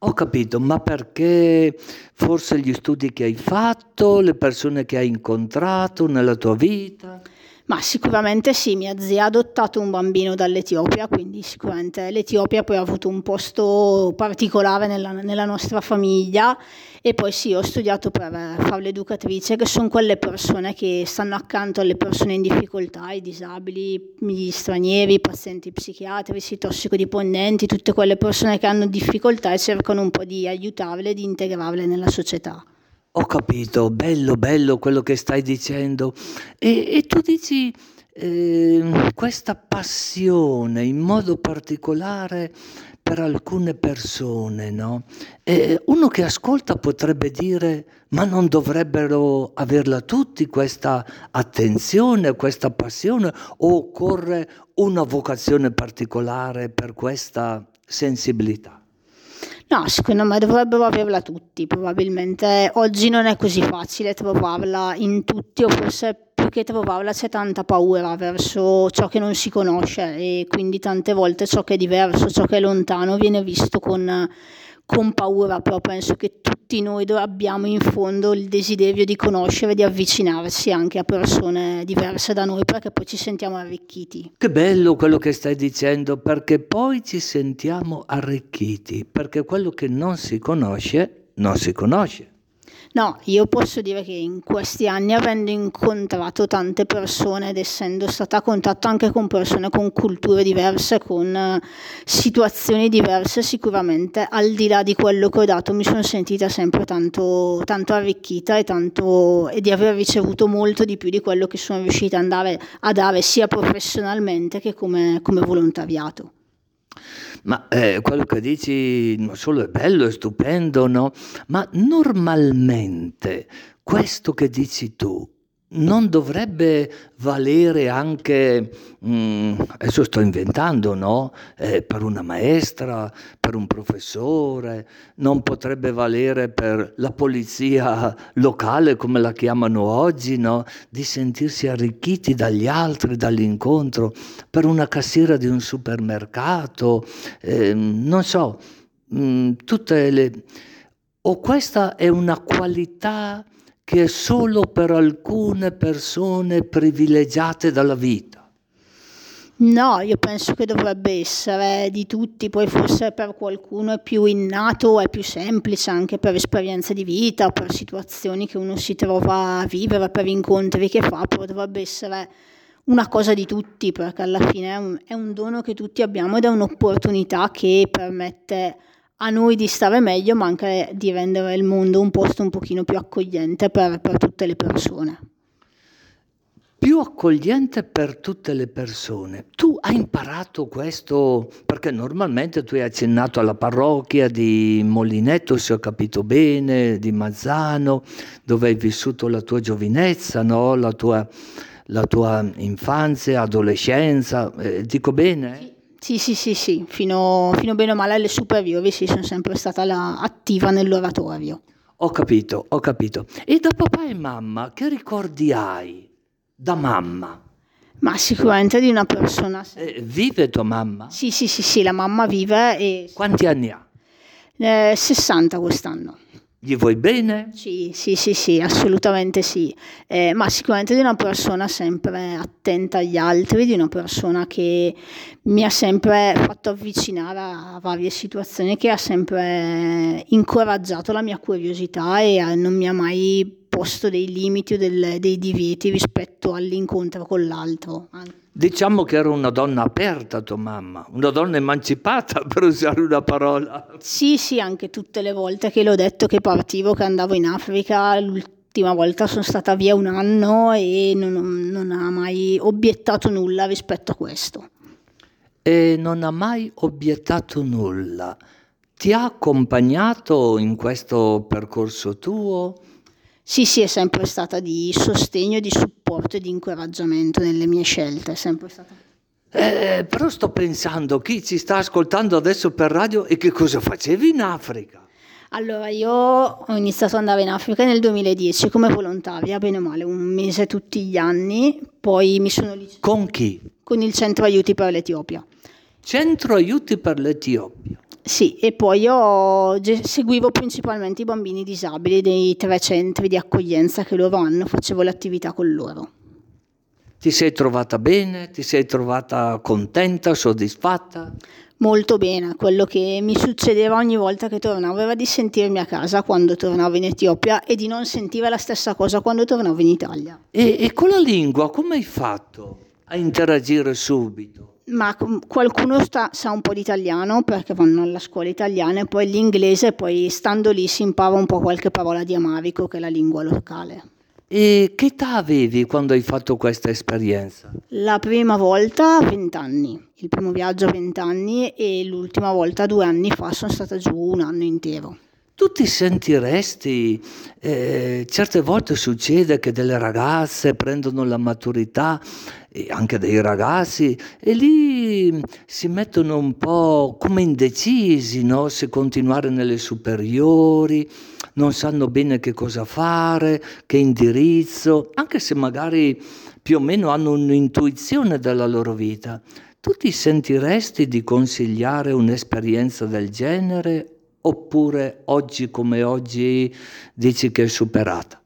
Ho 0.00 0.12
capito, 0.12 0.60
ma 0.60 0.78
perché 0.78 1.74
forse 2.12 2.60
gli 2.60 2.72
studi 2.74 3.12
che 3.12 3.24
hai 3.24 3.34
fatto, 3.34 4.20
le 4.20 4.34
persone 4.34 4.84
che 4.84 4.98
hai 4.98 5.08
incontrato 5.08 6.06
nella 6.06 6.34
tua 6.34 6.54
vita? 6.54 7.22
Ma 7.68 7.80
sicuramente 7.80 8.54
sì, 8.54 8.76
mia 8.76 8.96
zia 8.96 9.24
ha 9.24 9.26
adottato 9.26 9.80
un 9.80 9.90
bambino 9.90 10.36
dall'Etiopia, 10.36 11.08
quindi 11.08 11.42
sicuramente 11.42 12.12
l'Etiopia 12.12 12.62
poi 12.62 12.76
ha 12.76 12.80
avuto 12.80 13.08
un 13.08 13.22
posto 13.22 14.12
particolare 14.16 14.86
nella, 14.86 15.10
nella 15.10 15.44
nostra 15.44 15.80
famiglia 15.80 16.56
e 17.02 17.12
poi 17.14 17.32
sì, 17.32 17.54
ho 17.54 17.62
studiato 17.62 18.12
per 18.12 18.30
fare 18.30 18.82
l'educatrice, 18.82 19.56
che 19.56 19.66
sono 19.66 19.88
quelle 19.88 20.16
persone 20.16 20.74
che 20.74 21.02
stanno 21.06 21.34
accanto 21.34 21.80
alle 21.80 21.96
persone 21.96 22.34
in 22.34 22.42
difficoltà, 22.42 23.10
i 23.10 23.20
disabili, 23.20 24.14
gli 24.16 24.50
stranieri, 24.52 25.14
i 25.14 25.20
pazienti 25.20 25.72
psichiatrici, 25.72 26.54
i 26.54 26.58
tossicodipendenti, 26.58 27.66
tutte 27.66 27.92
quelle 27.92 28.16
persone 28.16 28.60
che 28.60 28.66
hanno 28.68 28.86
difficoltà 28.86 29.52
e 29.52 29.58
cercano 29.58 30.02
un 30.02 30.12
po' 30.12 30.24
di 30.24 30.46
aiutarle, 30.46 31.14
di 31.14 31.24
integrarle 31.24 31.84
nella 31.84 32.10
società. 32.10 32.64
Ho 33.18 33.24
capito, 33.24 33.88
bello, 33.88 34.34
bello 34.34 34.78
quello 34.78 35.02
che 35.02 35.16
stai 35.16 35.40
dicendo. 35.40 36.12
E, 36.58 36.96
e 36.96 37.06
tu 37.06 37.22
dici 37.22 37.74
eh, 38.12 39.10
questa 39.14 39.54
passione 39.54 40.84
in 40.84 40.98
modo 40.98 41.38
particolare 41.38 42.52
per 43.02 43.20
alcune 43.20 43.72
persone, 43.72 44.70
no? 44.70 45.04
E 45.42 45.80
uno 45.86 46.08
che 46.08 46.24
ascolta 46.24 46.76
potrebbe 46.76 47.30
dire, 47.30 47.86
ma 48.08 48.24
non 48.24 48.48
dovrebbero 48.48 49.52
averla 49.54 50.02
tutti 50.02 50.44
questa 50.44 51.02
attenzione, 51.30 52.36
questa 52.36 52.70
passione, 52.70 53.32
o 53.56 53.76
occorre 53.76 54.46
una 54.74 55.04
vocazione 55.04 55.70
particolare 55.70 56.68
per 56.68 56.92
questa 56.92 57.66
sensibilità? 57.82 58.85
No, 59.68 59.88
secondo 59.88 60.22
me 60.24 60.38
dovrebbero 60.38 60.84
averla 60.84 61.20
tutti, 61.22 61.66
probabilmente. 61.66 62.70
Oggi 62.74 63.08
non 63.08 63.26
è 63.26 63.36
così 63.36 63.60
facile 63.62 64.14
trovarla 64.14 64.94
in 64.96 65.24
tutti 65.24 65.64
o 65.64 65.68
forse 65.68 66.16
più 66.34 66.48
che 66.50 66.62
trovarla 66.62 67.12
c'è 67.12 67.28
tanta 67.28 67.64
paura 67.64 68.14
verso 68.14 68.88
ciò 68.90 69.08
che 69.08 69.18
non 69.18 69.34
si 69.34 69.50
conosce 69.50 70.14
e 70.14 70.46
quindi 70.48 70.78
tante 70.78 71.12
volte 71.14 71.46
ciò 71.46 71.64
che 71.64 71.74
è 71.74 71.76
diverso, 71.76 72.30
ciò 72.30 72.44
che 72.44 72.58
è 72.58 72.60
lontano 72.60 73.16
viene 73.16 73.42
visto 73.42 73.80
con 73.80 74.28
con 74.86 75.12
paura, 75.12 75.60
però 75.60 75.80
penso 75.80 76.14
che 76.14 76.40
tutti 76.40 76.80
noi 76.80 77.04
abbiamo 77.10 77.66
in 77.66 77.80
fondo 77.80 78.32
il 78.32 78.46
desiderio 78.48 79.04
di 79.04 79.16
conoscere, 79.16 79.74
di 79.74 79.82
avvicinarsi 79.82 80.70
anche 80.70 80.98
a 80.98 81.04
persone 81.04 81.84
diverse 81.84 82.32
da 82.32 82.44
noi 82.44 82.64
perché 82.64 82.92
poi 82.92 83.04
ci 83.04 83.16
sentiamo 83.16 83.56
arricchiti. 83.56 84.32
Che 84.38 84.50
bello 84.50 84.94
quello 84.94 85.18
che 85.18 85.32
stai 85.32 85.56
dicendo 85.56 86.16
perché 86.16 86.60
poi 86.60 87.02
ci 87.04 87.20
sentiamo 87.20 88.04
arricchiti, 88.06 89.04
perché 89.04 89.44
quello 89.44 89.70
che 89.70 89.88
non 89.88 90.16
si 90.16 90.38
conosce 90.38 91.24
non 91.34 91.56
si 91.56 91.72
conosce. 91.72 92.35
No, 92.96 93.18
io 93.24 93.44
posso 93.44 93.82
dire 93.82 94.02
che 94.02 94.12
in 94.12 94.40
questi 94.42 94.88
anni, 94.88 95.12
avendo 95.12 95.50
incontrato 95.50 96.46
tante 96.46 96.86
persone 96.86 97.50
ed 97.50 97.58
essendo 97.58 98.08
stata 98.08 98.38
a 98.38 98.40
contatto 98.40 98.88
anche 98.88 99.10
con 99.12 99.26
persone 99.26 99.68
con 99.68 99.92
culture 99.92 100.42
diverse, 100.42 100.98
con 100.98 101.36
eh, 101.36 101.60
situazioni 102.06 102.88
diverse, 102.88 103.42
sicuramente 103.42 104.26
al 104.26 104.52
di 104.52 104.66
là 104.66 104.82
di 104.82 104.94
quello 104.94 105.28
che 105.28 105.40
ho 105.40 105.44
dato 105.44 105.74
mi 105.74 105.84
sono 105.84 106.02
sentita 106.02 106.48
sempre 106.48 106.86
tanto, 106.86 107.60
tanto 107.66 107.92
arricchita 107.92 108.56
e, 108.56 108.64
tanto, 108.64 109.50
e, 109.50 109.60
di 109.60 109.70
aver 109.70 109.94
ricevuto 109.94 110.46
molto 110.46 110.86
di 110.86 110.96
più 110.96 111.10
di 111.10 111.20
quello 111.20 111.46
che 111.46 111.58
sono 111.58 111.82
riuscita 111.82 112.16
andare, 112.16 112.58
a 112.80 112.92
dare 112.92 113.20
sia 113.20 113.46
professionalmente 113.46 114.58
che 114.58 114.72
come, 114.72 115.20
come 115.20 115.42
volontariato. 115.42 116.35
Ma 117.44 117.68
eh, 117.68 118.00
quello 118.02 118.24
che 118.24 118.40
dici 118.40 119.16
non 119.16 119.36
solo 119.36 119.62
è 119.62 119.68
bello, 119.68 120.06
è 120.06 120.10
stupendo, 120.10 120.86
no? 120.86 121.12
Ma 121.48 121.66
normalmente 121.72 123.46
questo 123.82 124.32
che 124.32 124.48
dici 124.48 124.96
tu 124.96 125.35
non 125.68 126.08
dovrebbe 126.08 126.90
valere 127.18 127.88
anche, 127.88 128.70
mm, 129.04 129.58
adesso 129.66 130.04
sto 130.04 130.20
inventando, 130.20 130.94
no? 130.94 131.32
Eh, 131.56 131.82
per 131.82 132.04
una 132.04 132.22
maestra, 132.22 133.12
per 133.40 133.56
un 133.56 133.66
professore, 133.66 134.86
non 135.16 135.42
potrebbe 135.42 135.90
valere 135.90 136.48
per 136.50 136.94
la 136.98 137.10
polizia 137.10 138.14
locale, 138.34 138.94
come 138.94 139.18
la 139.18 139.32
chiamano 139.32 139.82
oggi, 139.82 140.36
no? 140.38 140.64
Di 140.88 141.02
sentirsi 141.02 141.66
arricchiti 141.66 142.34
dagli 142.34 142.68
altri, 142.68 143.16
dall'incontro, 143.16 144.12
per 144.48 144.66
una 144.66 144.86
cassiera 144.86 145.36
di 145.36 145.46
un 145.46 145.60
supermercato, 145.60 147.04
eh, 147.40 147.74
non 147.74 148.22
so, 148.22 148.60
mm, 149.14 149.52
tutte 149.64 150.10
le... 150.10 150.44
O 151.22 151.40
questa 151.40 151.96
è 151.96 152.06
una 152.06 152.38
qualità 152.38 153.44
che 153.86 154.02
è 154.02 154.06
solo 154.08 154.62
per 154.62 154.90
alcune 154.90 155.70
persone 155.70 156.64
privilegiate 156.64 157.70
dalla 157.70 157.94
vita. 157.94 158.50
No, 159.58 160.00
io 160.00 160.16
penso 160.16 160.54
che 160.54 160.64
dovrebbe 160.64 161.12
essere 161.12 161.90
di 161.92 162.04
tutti, 162.04 162.50
poi 162.50 162.66
forse 162.66 163.12
per 163.12 163.36
qualcuno 163.36 163.92
è 163.92 164.00
più 164.02 164.24
innato, 164.24 164.98
è 164.98 165.08
più 165.08 165.22
semplice 165.22 165.90
anche 165.90 166.18
per 166.18 166.34
esperienze 166.34 166.94
di 166.94 167.04
vita, 167.04 167.50
per 167.50 167.72
situazioni 167.72 168.48
che 168.48 168.58
uno 168.58 168.74
si 168.74 168.96
trova 168.96 169.60
a 169.60 169.66
vivere, 169.66 170.10
per 170.10 170.26
incontri 170.26 170.88
che 170.88 171.00
fa, 171.00 171.24
però 171.28 171.44
dovrebbe 171.44 171.80
essere 171.80 172.28
una 172.86 173.06
cosa 173.06 173.34
di 173.34 173.46
tutti, 173.46 173.92
perché 173.92 174.22
alla 174.22 174.40
fine 174.40 174.72
è 174.72 174.76
un, 174.78 174.98
è 175.06 175.14
un 175.14 175.32
dono 175.32 175.60
che 175.60 175.74
tutti 175.74 176.02
abbiamo 176.02 176.38
ed 176.38 176.44
è 176.44 176.48
un'opportunità 176.48 177.52
che 177.52 177.86
permette 177.88 178.78
a 179.18 179.30
noi 179.30 179.56
di 179.56 179.66
stare 179.66 180.00
meglio, 180.00 180.34
ma 180.34 180.46
anche 180.46 180.90
di 180.92 181.10
rendere 181.10 181.54
il 181.54 181.64
mondo 181.64 182.00
un 182.00 182.10
posto 182.10 182.42
un 182.42 182.50
pochino 182.50 182.84
più 182.84 182.98
accogliente 182.98 183.70
per, 183.70 184.00
per 184.00 184.18
tutte 184.18 184.46
le 184.46 184.56
persone. 184.56 185.18
Più 186.78 186.98
accogliente 186.98 187.82
per 187.82 188.18
tutte 188.18 188.52
le 188.52 188.66
persone. 188.66 189.46
Tu 189.56 189.78
hai 189.80 189.96
imparato 189.96 190.66
questo 190.66 191.50
perché 191.64 191.90
normalmente 191.90 192.62
tu 192.62 192.74
hai 192.74 192.82
accennato 192.82 193.40
alla 193.40 193.54
parrocchia 193.54 194.28
di 194.28 194.82
Molinetto, 194.84 195.56
se 195.56 195.72
ho 195.72 195.78
capito 195.78 196.22
bene, 196.22 196.98
di 196.98 197.10
Mazzano, 197.12 198.02
dove 198.44 198.68
hai 198.68 198.74
vissuto 198.74 199.28
la 199.28 199.40
tua 199.40 199.60
giovinezza, 199.60 200.42
no? 200.42 200.74
la, 200.74 200.92
tua, 200.92 201.26
la, 201.86 202.04
tua, 202.04 202.48
infanzia, 202.56 203.40
adolescenza. 203.40 204.52
Eh, 204.58 204.82
dico 204.82 205.12
bene? 205.12 205.58
Sì. 205.58 205.75
Sì, 206.06 206.18
sì, 206.18 206.36
sì, 206.36 206.54
sì, 206.54 206.84
fino, 206.86 207.52
fino 207.56 207.74
bene 207.74 207.90
o 207.90 207.96
male 207.96 208.14
alle 208.14 208.28
superiori 208.28 208.92
sì, 208.92 209.08
sono 209.08 209.24
sempre 209.24 209.56
stata 209.56 209.84
la, 209.84 210.20
attiva 210.20 210.70
nell'oratorio. 210.70 211.62
Ho 211.96 212.10
capito, 212.10 212.64
ho 212.68 212.78
capito. 212.78 213.26
E 213.44 213.58
da 213.58 213.70
papà 213.76 214.06
e 214.06 214.14
mamma, 214.14 214.70
che 214.72 214.88
ricordi 214.88 215.52
hai 215.52 216.08
da 216.54 216.76
mamma? 216.76 217.42
Ma 217.98 218.16
sicuramente 218.18 218.78
di 218.78 218.88
una 218.88 219.04
persona... 219.04 219.66
Eh, 219.74 220.00
vive 220.00 220.48
tua 220.48 220.62
mamma? 220.62 221.10
Sì, 221.10 221.32
sì, 221.32 221.48
sì, 221.48 221.62
sì, 221.62 221.82
la 221.82 221.90
mamma 221.90 222.26
vive 222.26 222.78
e... 222.78 223.10
Quanti 223.12 223.46
anni 223.46 223.70
ha? 223.72 223.84
Eh, 224.58 224.94
60 224.94 225.58
quest'anno. 225.58 226.18
Gli 226.58 226.74
vuoi 226.76 226.96
bene? 226.96 227.50
Sì, 227.52 227.90
sì, 227.94 228.16
sì, 228.16 228.32
sì, 228.34 228.60
assolutamente 228.60 229.40
sì, 229.42 229.74
eh, 230.08 230.32
ma 230.34 230.48
sicuramente 230.48 230.94
di 230.94 231.00
una 231.00 231.14
persona 231.14 231.68
sempre 231.68 232.34
attenta 232.34 232.98
agli 232.98 233.16
altri, 233.18 233.66
di 233.66 233.72
una 233.74 233.88
persona 233.88 234.46
che 234.46 234.94
mi 235.42 235.62
ha 235.64 235.70
sempre 235.70 236.32
fatto 236.34 236.70
avvicinare 236.70 237.38
a 237.38 237.78
varie 237.80 238.10
situazioni, 238.10 238.76
che 238.76 238.90
ha 238.90 238.96
sempre 238.96 240.24
incoraggiato 240.28 241.12
la 241.12 241.22
mia 241.22 241.38
curiosità 241.38 242.20
e 242.20 242.42
non 242.56 242.74
mi 242.74 242.88
ha 242.88 242.92
mai 242.92 243.65
posto 243.76 244.08
dei 244.08 244.32
limiti 244.32 244.72
o 244.72 244.78
del, 244.78 245.18
dei 245.20 245.36
divieti 245.36 245.90
rispetto 245.90 246.54
all'incontro 246.54 247.26
con 247.26 247.46
l'altro. 247.46 248.08
Diciamo 248.50 249.04
che 249.04 249.16
era 249.16 249.28
una 249.28 249.50
donna 249.50 249.82
aperta 249.82 250.40
tua 250.40 250.56
mamma, 250.56 251.06
una 251.10 251.28
donna 251.28 251.58
emancipata 251.58 252.40
per 252.48 252.62
usare 252.62 253.02
una 253.02 253.20
parola. 253.20 253.86
Sì, 253.98 254.38
sì, 254.38 254.60
anche 254.60 254.88
tutte 254.88 255.20
le 255.20 255.32
volte 255.34 255.70
che 255.70 255.82
l'ho 255.82 255.94
detto 255.94 256.26
che 256.26 256.40
partivo, 256.40 256.94
che 256.94 257.04
andavo 257.04 257.34
in 257.34 257.44
Africa, 257.44 258.18
l'ultima 258.18 258.94
volta 258.94 259.26
sono 259.26 259.42
stata 259.42 259.76
via 259.76 259.94
un 259.94 260.06
anno 260.06 260.72
e 260.72 261.12
non, 261.14 261.68
non 261.68 261.90
ha 261.90 262.08
mai 262.08 262.56
obiettato 262.58 263.28
nulla 263.28 263.66
rispetto 263.66 264.12
a 264.12 264.14
questo. 264.14 264.70
E 265.60 265.96
non 265.98 266.22
ha 266.22 266.30
mai 266.30 266.72
obiettato 266.76 267.62
nulla. 267.62 268.34
Ti 268.96 269.12
ha 269.12 269.24
accompagnato 269.24 270.56
in 270.56 270.76
questo 270.76 271.44
percorso 271.46 272.18
tuo? 272.18 272.72
Sì, 273.48 273.64
sì, 273.64 273.80
è 273.80 273.86
sempre 273.86 274.26
stata 274.26 274.58
di 274.58 274.92
sostegno, 274.92 275.60
di 275.60 275.70
supporto 275.70 276.36
e 276.36 276.40
di 276.40 276.48
incoraggiamento 276.48 277.38
nelle 277.38 277.68
mie 277.68 277.84
scelte, 277.84 278.32
è 278.32 278.34
sempre 278.34 278.68
stata. 278.68 278.92
Eh, 279.52 280.04
però 280.04 280.28
sto 280.28 280.50
pensando, 280.50 281.20
chi 281.20 281.44
ci 281.44 281.56
sta 281.56 281.76
ascoltando 281.76 282.36
adesso 282.36 282.72
per 282.72 282.90
radio 282.90 283.24
e 283.24 283.36
che 283.36 283.52
cosa 283.52 283.78
facevi 283.78 284.30
in 284.30 284.40
Africa? 284.40 285.06
Allora, 285.50 285.88
io 285.88 286.10
ho 286.10 286.76
iniziato 286.76 287.14
ad 287.14 287.20
andare 287.20 287.42
in 287.42 287.48
Africa 287.48 287.84
nel 287.84 288.00
2010 288.00 288.68
come 288.68 288.92
volontaria, 288.92 289.58
bene 289.58 289.76
o 289.76 289.80
male, 289.80 290.02
un 290.02 290.16
mese 290.16 290.66
tutti 290.66 291.04
gli 291.04 291.16
anni, 291.16 291.80
poi 292.00 292.40
mi 292.40 292.50
sono 292.50 292.74
licenziata. 292.74 293.08
Con 293.08 293.28
chi? 293.28 293.62
Con 293.84 294.02
il 294.02 294.12
Centro 294.12 294.44
Aiuti 294.44 294.74
per 294.74 294.90
l'Etiopia. 294.90 295.46
Centro 296.00 296.56
Aiuti 296.56 296.98
per 296.98 297.20
l'Etiopia? 297.20 297.96
Sì, 298.26 298.56
e 298.56 298.72
poi 298.72 299.02
io 299.02 299.80
seguivo 300.02 300.50
principalmente 300.50 301.22
i 301.22 301.24
bambini 301.24 301.62
disabili 301.62 302.20
dei 302.20 302.56
tre 302.56 302.80
centri 302.80 303.28
di 303.28 303.36
accoglienza 303.36 304.02
che 304.02 304.16
loro 304.16 304.38
hanno, 304.38 304.66
facevo 304.66 305.02
l'attività 305.02 305.52
con 305.52 305.72
loro. 305.72 306.10
Ti 307.20 307.30
sei 307.30 307.52
trovata 307.52 308.00
bene? 308.00 308.50
Ti 308.50 308.64
sei 308.64 308.84
trovata 308.84 309.60
contenta, 309.62 310.34
soddisfatta? 310.34 311.32
Molto 311.76 312.18
bene, 312.18 312.56
quello 312.56 312.84
che 312.84 313.20
mi 313.22 313.36
succedeva 313.38 313.94
ogni 313.94 314.16
volta 314.16 314.48
che 314.48 314.58
tornavo 314.58 314.98
era 314.98 315.14
di 315.14 315.24
sentirmi 315.24 315.78
a 315.78 315.86
casa 315.86 316.24
quando 316.24 316.56
tornavo 316.56 316.96
in 316.96 317.04
Etiopia 317.04 317.62
e 317.62 317.76
di 317.76 317.86
non 317.86 318.06
sentire 318.06 318.48
la 318.48 318.58
stessa 318.58 318.96
cosa 318.96 319.20
quando 319.20 319.44
tornavo 319.44 319.80
in 319.80 319.86
Italia. 319.86 320.36
E, 320.50 320.78
e 320.80 320.92
con 320.92 321.10
la 321.10 321.20
lingua 321.20 321.70
come 321.70 321.94
hai 321.94 322.04
fatto 322.04 322.78
a 323.04 323.14
interagire 323.14 323.94
subito? 323.94 324.75
Ma 324.86 325.16
qualcuno 325.46 326.02
sta, 326.04 326.30
sa 326.32 326.50
un 326.50 326.60
po' 326.60 326.72
di 326.72 326.80
italiano 326.80 327.42
perché 327.42 327.74
vanno 327.74 328.02
alla 328.02 328.18
scuola 328.18 328.48
italiana 328.48 329.00
e 329.00 329.06
poi 329.06 329.28
l'inglese, 329.28 329.92
poi 329.92 330.28
stando 330.30 330.70
lì 330.70 330.86
si 330.86 331.02
impara 331.02 331.34
un 331.34 331.46
po' 331.46 331.60
qualche 331.60 331.90
parola 331.90 332.22
di 332.22 332.34
Amarico 332.34 332.86
che 332.86 332.98
è 332.98 333.00
la 333.00 333.08
lingua 333.08 333.42
locale. 333.42 334.10
E 334.48 334.92
che 334.94 335.06
età 335.06 335.34
avevi 335.34 335.86
quando 335.86 336.12
hai 336.12 336.20
fatto 336.20 336.56
questa 336.56 336.88
esperienza? 336.88 337.72
La 337.88 338.20
prima 338.20 338.56
volta 338.56 339.16
a 339.16 339.28
20 339.28 339.56
anni, 339.56 340.00
il 340.14 340.28
primo 340.28 340.52
viaggio 340.52 340.86
a 340.86 340.92
20 340.92 341.18
anni 341.18 341.68
e 341.70 342.04
l'ultima 342.04 342.52
volta 342.52 342.86
due 342.86 343.04
anni 343.04 343.30
fa 343.30 343.52
sono 343.52 343.72
stata 343.72 343.96
giù 343.96 344.16
un 344.16 344.40
anno 344.40 344.62
intero. 344.62 345.18
Tu 345.56 345.72
ti 345.72 345.86
sentiresti, 345.86 347.18
eh, 347.60 348.26
certe 348.28 348.60
volte 348.60 348.94
succede 348.94 349.58
che 349.58 349.72
delle 349.72 349.96
ragazze 349.96 350.74
prendono 350.74 351.24
la 351.24 351.38
maturità, 351.38 352.20
anche 352.90 353.16
dei 353.18 353.40
ragazzi, 353.40 354.14
e 354.38 354.52
lì 354.52 355.40
si 355.64 355.88
mettono 355.88 356.36
un 356.36 356.58
po' 356.58 357.16
come 357.18 357.40
indecisi, 357.40 358.44
no? 358.44 358.68
se 358.68 358.90
continuare 358.90 359.48
nelle 359.48 359.78
superiori, 359.78 361.08
non 361.54 361.72
sanno 361.72 362.08
bene 362.08 362.38
che 362.38 362.52
cosa 362.52 362.84
fare, 362.84 363.62
che 363.86 363.96
indirizzo, 363.96 365.10
anche 365.14 365.38
se 365.38 365.54
magari 365.54 366.22
più 366.60 366.76
o 366.76 366.80
meno 366.80 367.08
hanno 367.08 367.30
un'intuizione 367.30 368.38
della 368.38 368.66
loro 368.66 368.92
vita. 368.92 369.40
Tu 369.80 369.92
ti 369.92 370.10
sentiresti 370.10 371.08
di 371.08 371.24
consigliare 371.24 372.12
un'esperienza 372.12 373.06
del 373.06 373.30
genere 373.30 374.15
oppure 374.46 375.22
oggi 375.26 375.70
come 375.70 376.02
oggi 376.02 376.74
dici 377.14 377.50
che 377.50 377.64
è 377.64 377.68
superata? 377.68 378.40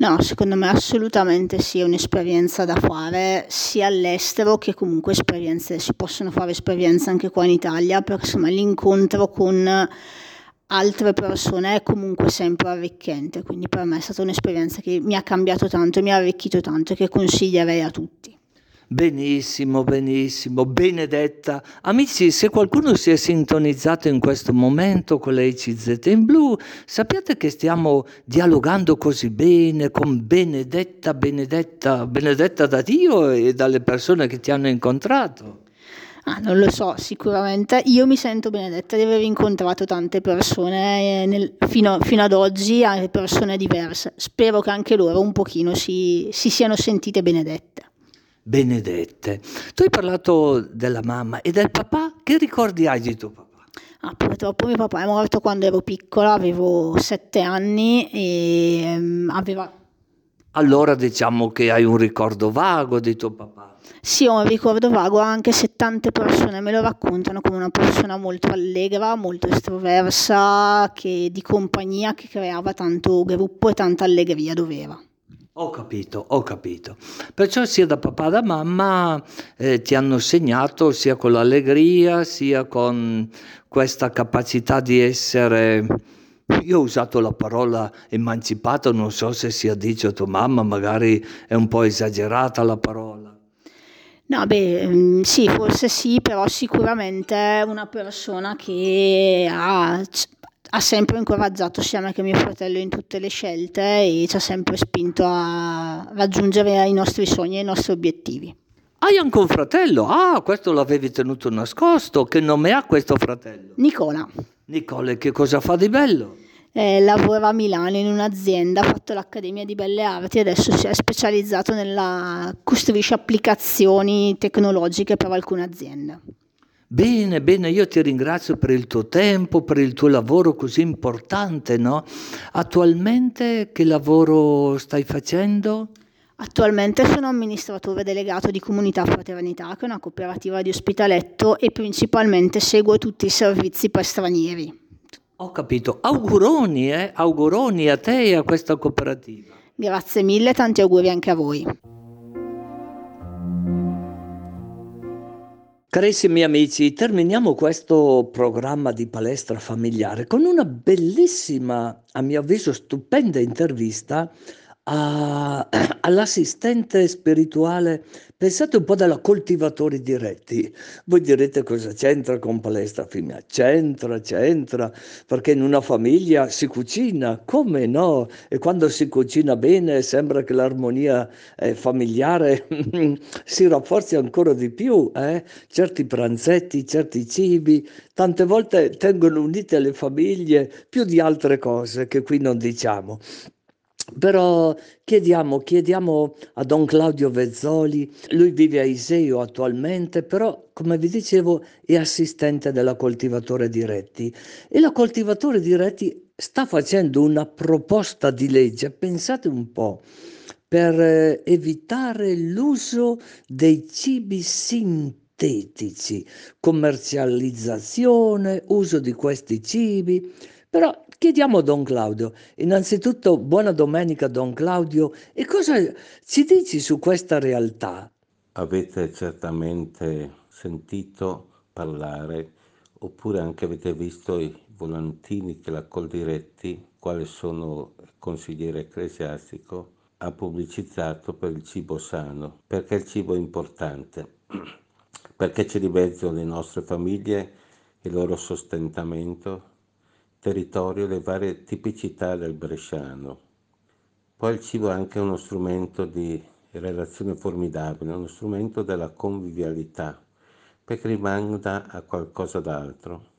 No, 0.00 0.22
secondo 0.22 0.54
me 0.54 0.68
assolutamente 0.68 1.60
sì, 1.60 1.80
è 1.80 1.82
un'esperienza 1.82 2.64
da 2.64 2.76
fare 2.76 3.46
sia 3.48 3.88
all'estero 3.88 4.56
che 4.56 4.72
comunque 4.72 5.10
esperienze, 5.10 5.80
si 5.80 5.92
possono 5.92 6.30
fare 6.30 6.52
esperienze 6.52 7.10
anche 7.10 7.30
qua 7.30 7.44
in 7.44 7.50
Italia, 7.50 8.00
perché 8.00 8.26
insomma 8.26 8.48
l'incontro 8.48 9.28
con 9.28 9.88
altre 10.70 11.12
persone 11.14 11.74
è 11.74 11.82
comunque 11.82 12.30
sempre 12.30 12.68
arricchente, 12.68 13.42
quindi 13.42 13.68
per 13.68 13.84
me 13.84 13.96
è 13.96 14.00
stata 14.00 14.22
un'esperienza 14.22 14.80
che 14.80 15.00
mi 15.00 15.16
ha 15.16 15.22
cambiato 15.24 15.66
tanto, 15.66 16.00
mi 16.00 16.12
ha 16.12 16.16
arricchito 16.16 16.60
tanto 16.60 16.92
e 16.92 16.96
che 16.96 17.08
consiglierei 17.08 17.82
a 17.82 17.90
tutti. 17.90 18.37
Benissimo, 18.90 19.84
benissimo, 19.84 20.64
benedetta. 20.64 21.62
Amici, 21.82 22.30
se 22.30 22.48
qualcuno 22.48 22.94
si 22.94 23.10
è 23.10 23.16
sintonizzato 23.16 24.08
in 24.08 24.18
questo 24.18 24.54
momento 24.54 25.18
con 25.18 25.34
le 25.34 25.52
CZ 25.52 26.06
in 26.06 26.24
blu, 26.24 26.56
sappiate 26.86 27.36
che 27.36 27.50
stiamo 27.50 28.06
dialogando 28.24 28.96
così 28.96 29.28
bene 29.28 29.90
con 29.90 30.26
Benedetta, 30.26 31.12
Benedetta, 31.12 32.06
Benedetta 32.06 32.64
da 32.64 32.80
Dio 32.80 33.30
e 33.30 33.52
dalle 33.52 33.82
persone 33.82 34.26
che 34.26 34.40
ti 34.40 34.50
hanno 34.50 34.68
incontrato. 34.68 35.64
Ah, 36.24 36.38
non 36.38 36.58
lo 36.58 36.70
so, 36.70 36.94
sicuramente. 36.96 37.82
Io 37.84 38.06
mi 38.06 38.16
sento 38.16 38.48
benedetta 38.48 38.96
di 38.96 39.02
aver 39.02 39.20
incontrato 39.20 39.84
tante 39.84 40.22
persone 40.22 41.24
eh, 41.24 41.26
nel, 41.26 41.56
fino, 41.68 41.98
fino, 42.00 42.22
ad 42.22 42.32
oggi, 42.32 42.82
persone 43.10 43.58
diverse. 43.58 44.14
Spero 44.16 44.60
che 44.60 44.70
anche 44.70 44.96
loro 44.96 45.20
un 45.20 45.32
pochino 45.32 45.74
si, 45.74 46.30
si 46.32 46.48
siano 46.48 46.74
sentite 46.74 47.22
benedette 47.22 47.87
benedette. 48.48 49.40
Tu 49.74 49.82
hai 49.82 49.90
parlato 49.90 50.60
della 50.60 51.02
mamma 51.04 51.42
e 51.42 51.50
del 51.50 51.70
papà, 51.70 52.14
che 52.22 52.38
ricordi 52.38 52.86
hai 52.86 53.00
di 53.00 53.14
tuo 53.14 53.30
papà? 53.30 53.46
Ah, 54.00 54.14
purtroppo 54.14 54.66
mio 54.66 54.76
papà 54.76 55.02
è 55.02 55.06
morto 55.06 55.40
quando 55.40 55.66
ero 55.66 55.82
piccola, 55.82 56.32
avevo 56.32 56.96
sette 56.98 57.40
anni 57.40 58.08
e 58.10 58.94
um, 58.96 59.30
aveva... 59.30 59.70
Allora 60.52 60.94
diciamo 60.94 61.50
che 61.50 61.70
hai 61.70 61.84
un 61.84 61.98
ricordo 61.98 62.50
vago 62.50 63.00
di 63.00 63.16
tuo 63.16 63.32
papà. 63.32 63.76
Sì, 64.00 64.26
ho 64.26 64.38
un 64.38 64.46
ricordo 64.46 64.88
vago 64.88 65.18
anche 65.18 65.52
se 65.52 65.74
tante 65.76 66.10
persone 66.10 66.60
me 66.60 66.72
lo 66.72 66.80
raccontano 66.80 67.40
come 67.40 67.56
una 67.56 67.68
persona 67.68 68.16
molto 68.16 68.48
allegra, 68.48 69.14
molto 69.14 69.48
estroversa, 69.48 70.90
che, 70.94 71.28
di 71.30 71.42
compagnia, 71.42 72.14
che 72.14 72.28
creava 72.28 72.72
tanto 72.72 73.24
gruppo 73.24 73.68
e 73.68 73.74
tanta 73.74 74.04
allegria 74.04 74.54
doveva. 74.54 74.98
Ho 75.60 75.70
capito, 75.70 76.24
ho 76.28 76.44
capito. 76.44 76.96
Perciò 77.34 77.64
sia 77.64 77.84
da 77.84 77.96
papà 77.96 78.28
da 78.28 78.44
mamma 78.44 79.20
eh, 79.56 79.82
ti 79.82 79.96
hanno 79.96 80.20
segnato 80.20 80.92
sia 80.92 81.16
con 81.16 81.32
l'allegria, 81.32 82.22
sia 82.22 82.66
con 82.66 83.28
questa 83.66 84.10
capacità 84.10 84.78
di 84.78 85.00
essere... 85.00 85.84
Io 86.62 86.78
ho 86.78 86.82
usato 86.82 87.18
la 87.18 87.32
parola 87.32 87.90
emancipato, 88.08 88.92
non 88.92 89.10
so 89.10 89.32
se 89.32 89.50
sia 89.50 89.74
dice 89.74 90.12
tua 90.12 90.28
mamma, 90.28 90.62
magari 90.62 91.24
è 91.48 91.54
un 91.54 91.66
po' 91.66 91.82
esagerata 91.82 92.62
la 92.62 92.76
parola. 92.76 93.36
No, 94.26 94.46
beh, 94.46 94.86
mm, 94.86 95.20
sì, 95.22 95.48
forse 95.48 95.88
sì, 95.88 96.20
però 96.22 96.46
sicuramente 96.46 97.34
è 97.34 97.62
una 97.62 97.86
persona 97.86 98.54
che 98.54 99.48
ha 99.50 100.00
ha 100.70 100.80
sempre 100.80 101.18
incoraggiato 101.18 101.82
sia 101.82 102.00
me 102.00 102.12
che 102.12 102.22
mio 102.22 102.36
fratello 102.36 102.78
in 102.78 102.88
tutte 102.88 103.18
le 103.18 103.28
scelte 103.28 103.80
e 103.80 104.26
ci 104.28 104.36
ha 104.36 104.40
sempre 104.40 104.76
spinto 104.76 105.22
a 105.24 106.10
raggiungere 106.14 106.86
i 106.86 106.92
nostri 106.92 107.26
sogni 107.26 107.58
e 107.58 107.60
i 107.60 107.64
nostri 107.64 107.92
obiettivi. 107.92 108.54
Hai 109.00 109.16
anche 109.16 109.38
un 109.38 109.46
fratello? 109.46 110.08
Ah, 110.08 110.40
questo 110.42 110.72
l'avevi 110.72 111.10
tenuto 111.10 111.48
nascosto. 111.50 112.24
Che 112.24 112.40
nome 112.40 112.72
ha 112.72 112.84
questo 112.84 113.14
fratello? 113.16 113.74
Nicola. 113.76 114.28
Nicola, 114.66 115.14
che 115.14 115.30
cosa 115.30 115.60
fa 115.60 115.76
di 115.76 115.88
bello? 115.88 116.36
Eh, 116.72 117.00
lavora 117.00 117.48
a 117.48 117.52
Milano 117.52 117.96
in 117.96 118.06
un'azienda, 118.06 118.80
ha 118.82 118.84
fatto 118.84 119.14
l'Accademia 119.14 119.64
di 119.64 119.74
Belle 119.74 120.02
Arti 120.02 120.38
e 120.38 120.40
adesso 120.40 120.76
si 120.76 120.86
è 120.86 120.94
specializzato 120.94 121.72
nella 121.72 122.54
costruisce 122.62 123.14
applicazioni 123.14 124.36
tecnologiche 124.36 125.16
per 125.16 125.30
alcune 125.30 125.62
aziende. 125.62 126.20
Bene, 126.90 127.42
bene, 127.42 127.68
io 127.68 127.86
ti 127.86 128.00
ringrazio 128.00 128.56
per 128.56 128.70
il 128.70 128.86
tuo 128.86 129.08
tempo, 129.08 129.60
per 129.60 129.76
il 129.76 129.92
tuo 129.92 130.08
lavoro 130.08 130.54
così 130.54 130.80
importante, 130.80 131.76
no? 131.76 132.02
Attualmente 132.52 133.68
che 133.72 133.84
lavoro 133.84 134.78
stai 134.78 135.04
facendo? 135.04 135.88
Attualmente 136.36 137.04
sono 137.04 137.26
amministratore 137.26 138.04
delegato 138.04 138.50
di 138.50 138.58
Comunità 138.58 139.04
Fraternità, 139.04 139.76
che 139.76 139.82
è 139.82 139.84
una 139.84 139.98
cooperativa 139.98 140.62
di 140.62 140.70
ospitaletto 140.70 141.58
e 141.58 141.70
principalmente 141.72 142.58
seguo 142.58 142.96
tutti 142.96 143.26
i 143.26 143.30
servizi 143.30 143.90
per 143.90 144.06
stranieri. 144.06 144.86
Ho 145.36 145.52
capito. 145.52 145.98
Auguroni, 146.00 146.90
eh? 146.90 147.10
Auguroni 147.12 147.90
a 147.90 147.98
te 147.98 148.22
e 148.22 148.34
a 148.34 148.42
questa 148.42 148.76
cooperativa. 148.76 149.54
Grazie 149.74 150.22
mille, 150.22 150.54
tanti 150.54 150.80
auguri 150.80 151.10
anche 151.10 151.30
a 151.30 151.34
voi. 151.34 151.66
Carissimi 155.98 156.44
amici, 156.44 156.92
terminiamo 156.92 157.56
questo 157.56 158.28
programma 158.30 158.92
di 158.92 159.08
palestra 159.08 159.58
familiare 159.58 160.28
con 160.28 160.44
una 160.44 160.64
bellissima, 160.64 162.04
a 162.12 162.22
mio 162.22 162.38
avviso 162.38 162.72
stupenda 162.72 163.40
intervista 163.40 164.30
a, 164.90 165.68
all'assistente 166.00 167.06
spirituale, 167.08 168.02
pensate 168.36 168.78
un 168.78 168.84
po' 168.84 168.94
della 168.94 169.18
coltivatori 169.18 170.00
diretti. 170.00 170.74
Voi 171.04 171.20
direte 171.20 171.62
cosa 171.62 171.92
c'entra 171.92 172.38
con 172.38 172.60
palestra 172.60 173.04
femminile? 173.06 173.44
C'entra, 173.46 174.18
c'entra, 174.20 174.90
perché 175.26 175.52
in 175.52 175.62
una 175.62 175.80
famiglia 175.82 176.48
si 176.48 176.66
cucina, 176.66 177.40
come 177.44 177.86
no? 177.86 178.28
E 178.48 178.58
quando 178.58 178.88
si 178.88 179.08
cucina 179.08 179.56
bene 179.56 180.00
sembra 180.02 180.42
che 180.42 180.54
l'armonia 180.54 181.28
eh, 181.56 181.74
familiare 181.74 182.66
si 183.44 183.68
rafforzi 183.68 184.16
ancora 184.16 184.54
di 184.54 184.70
più. 184.70 185.10
Eh? 185.14 185.44
Certi 185.68 186.06
pranzetti, 186.06 186.86
certi 186.86 187.26
cibi, 187.28 187.86
tante 188.14 188.44
volte 188.44 188.90
tengono 188.90 189.42
unite 189.42 189.78
le 189.80 189.92
famiglie 189.92 190.70
più 190.88 191.04
di 191.04 191.20
altre 191.20 191.58
cose 191.58 192.08
che 192.08 192.22
qui 192.22 192.38
non 192.38 192.56
diciamo. 192.56 193.18
Però 194.16 194.74
chiediamo, 195.04 195.58
chiediamo 195.58 196.34
a 196.54 196.64
Don 196.64 196.86
Claudio 196.86 197.30
Vezzoli, 197.30 198.10
lui 198.30 198.50
vive 198.50 198.80
a 198.80 198.84
Iseo 198.84 199.40
attualmente, 199.40 200.22
però 200.22 200.70
come 200.72 200.96
vi 200.96 201.08
dicevo 201.08 201.62
è 201.84 201.96
assistente 201.96 202.72
della 202.72 202.96
coltivatore 202.96 203.68
diretti 203.68 204.34
e 204.68 204.80
la 204.80 204.92
coltivatore 204.92 205.60
diretti 205.60 206.30
sta 206.34 206.64
facendo 206.64 207.22
una 207.22 207.46
proposta 207.46 208.30
di 208.30 208.48
legge, 208.48 208.90
pensate 208.90 209.48
un 209.48 209.72
po', 209.72 210.00
per 210.66 210.98
eh, 211.00 211.42
evitare 211.44 212.34
l'uso 212.34 213.18
dei 213.46 213.86
cibi 213.88 214.42
sintetici 214.42 215.26
sintetici, 215.38 216.26
commercializzazione, 216.58 218.64
uso 218.68 218.98
di 218.98 219.12
questi 219.12 219.62
cibi. 219.62 220.34
Però 220.68 221.06
chiediamo 221.18 221.58
a 221.58 221.62
Don 221.62 221.82
Claudio, 221.82 222.32
innanzitutto 222.56 223.36
buona 223.38 223.72
domenica 223.72 224.28
Don 224.28 224.52
Claudio, 224.54 225.12
e 225.32 225.44
cosa 225.46 225.74
ci 226.24 226.44
dici 226.44 226.78
su 226.78 227.00
questa 227.00 227.40
realtà? 227.40 228.08
Avete 228.52 229.12
certamente 229.12 230.30
sentito 230.48 231.64
parlare, 231.72 232.52
oppure 233.00 233.40
anche 233.40 233.64
avete 233.64 233.92
visto 233.94 234.38
i 234.38 234.56
volantini 234.76 235.58
che 235.58 235.72
la 235.72 235.82
Coldiretti, 235.82 236.86
quale 237.00 237.24
sono 237.24 237.94
consigliere 238.20 238.80
ecclesiastico, 238.80 239.94
ha 240.18 240.30
pubblicizzato 240.30 241.34
per 241.34 241.50
il 241.50 241.64
cibo 241.64 241.98
sano, 241.98 242.60
perché 242.64 242.94
il 242.94 243.04
cibo 243.04 243.34
è 243.34 243.38
importante, 243.38 244.36
perché 245.34 245.64
c'è 245.64 245.80
di 245.80 245.88
mezzo 245.88 246.30
le 246.30 246.44
nostre 246.44 246.82
famiglie, 246.82 247.52
il 248.02 248.12
loro 248.12 248.36
sostentamento, 248.36 249.67
territorio, 250.38 251.06
le 251.06 251.20
varie 251.20 251.64
tipicità 251.64 252.36
del 252.36 252.54
bresciano. 252.54 253.38
Poi 254.36 254.54
il 254.54 254.60
cibo 254.60 254.88
è 254.88 254.92
anche 254.92 255.18
uno 255.18 255.36
strumento 255.36 256.04
di 256.04 256.40
relazione 256.70 257.34
formidabile, 257.34 258.12
uno 258.14 258.28
strumento 258.28 258.82
della 258.82 259.08
convivialità, 259.08 260.20
perché 260.84 261.08
rimanda 261.08 261.86
a 261.88 262.02
qualcosa 262.02 262.60
d'altro 262.60 263.36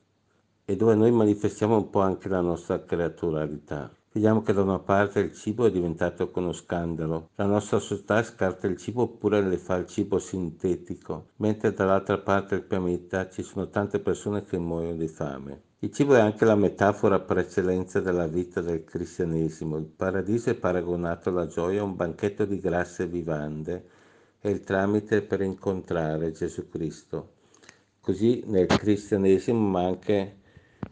e 0.65 0.75
dove 0.75 0.93
noi 0.95 1.11
manifestiamo 1.11 1.77
un 1.77 1.89
po' 1.89 2.01
anche 2.01 2.27
la 2.27 2.41
nostra 2.41 2.83
creaturalità. 2.83 3.89
Vediamo 4.11 4.41
che 4.41 4.53
da 4.53 4.61
una 4.61 4.79
parte 4.79 5.19
il 5.19 5.33
cibo 5.33 5.65
è 5.65 5.71
diventato 5.71 6.29
uno 6.35 6.51
scandalo, 6.51 7.29
la 7.35 7.45
nostra 7.45 7.79
società 7.79 8.21
scarta 8.23 8.67
il 8.67 8.77
cibo 8.77 9.03
oppure 9.03 9.41
le 9.41 9.57
fa 9.57 9.77
il 9.77 9.87
cibo 9.87 10.19
sintetico, 10.19 11.29
mentre 11.37 11.73
dall'altra 11.73 12.17
parte 12.17 12.55
del 12.55 12.65
pianeta 12.65 13.29
ci 13.29 13.41
sono 13.43 13.69
tante 13.69 13.99
persone 13.99 14.43
che 14.43 14.57
muoiono 14.57 14.97
di 14.97 15.07
fame. 15.07 15.61
Il 15.81 15.93
cibo 15.93 16.15
è 16.15 16.19
anche 16.19 16.43
la 16.43 16.55
metafora 16.55 17.21
per 17.21 17.37
eccellenza 17.37 18.01
della 18.01 18.27
vita 18.27 18.59
del 18.59 18.83
cristianesimo. 18.83 19.77
Il 19.77 19.85
paradiso 19.85 20.49
è 20.49 20.55
paragonato 20.55 21.29
alla 21.29 21.47
gioia, 21.47 21.81
un 21.85 21.95
banchetto 21.95 22.43
di 22.43 22.59
grasse 22.59 23.07
vivande, 23.07 23.85
è 24.41 24.49
il 24.49 24.65
tramite 24.65 25.21
per 25.21 25.39
incontrare 25.39 26.33
Gesù 26.33 26.67
Cristo. 26.67 27.35
Così 28.01 28.43
nel 28.47 28.65
cristianesimo 28.65 29.69
ma 29.69 29.85
anche 29.85 30.39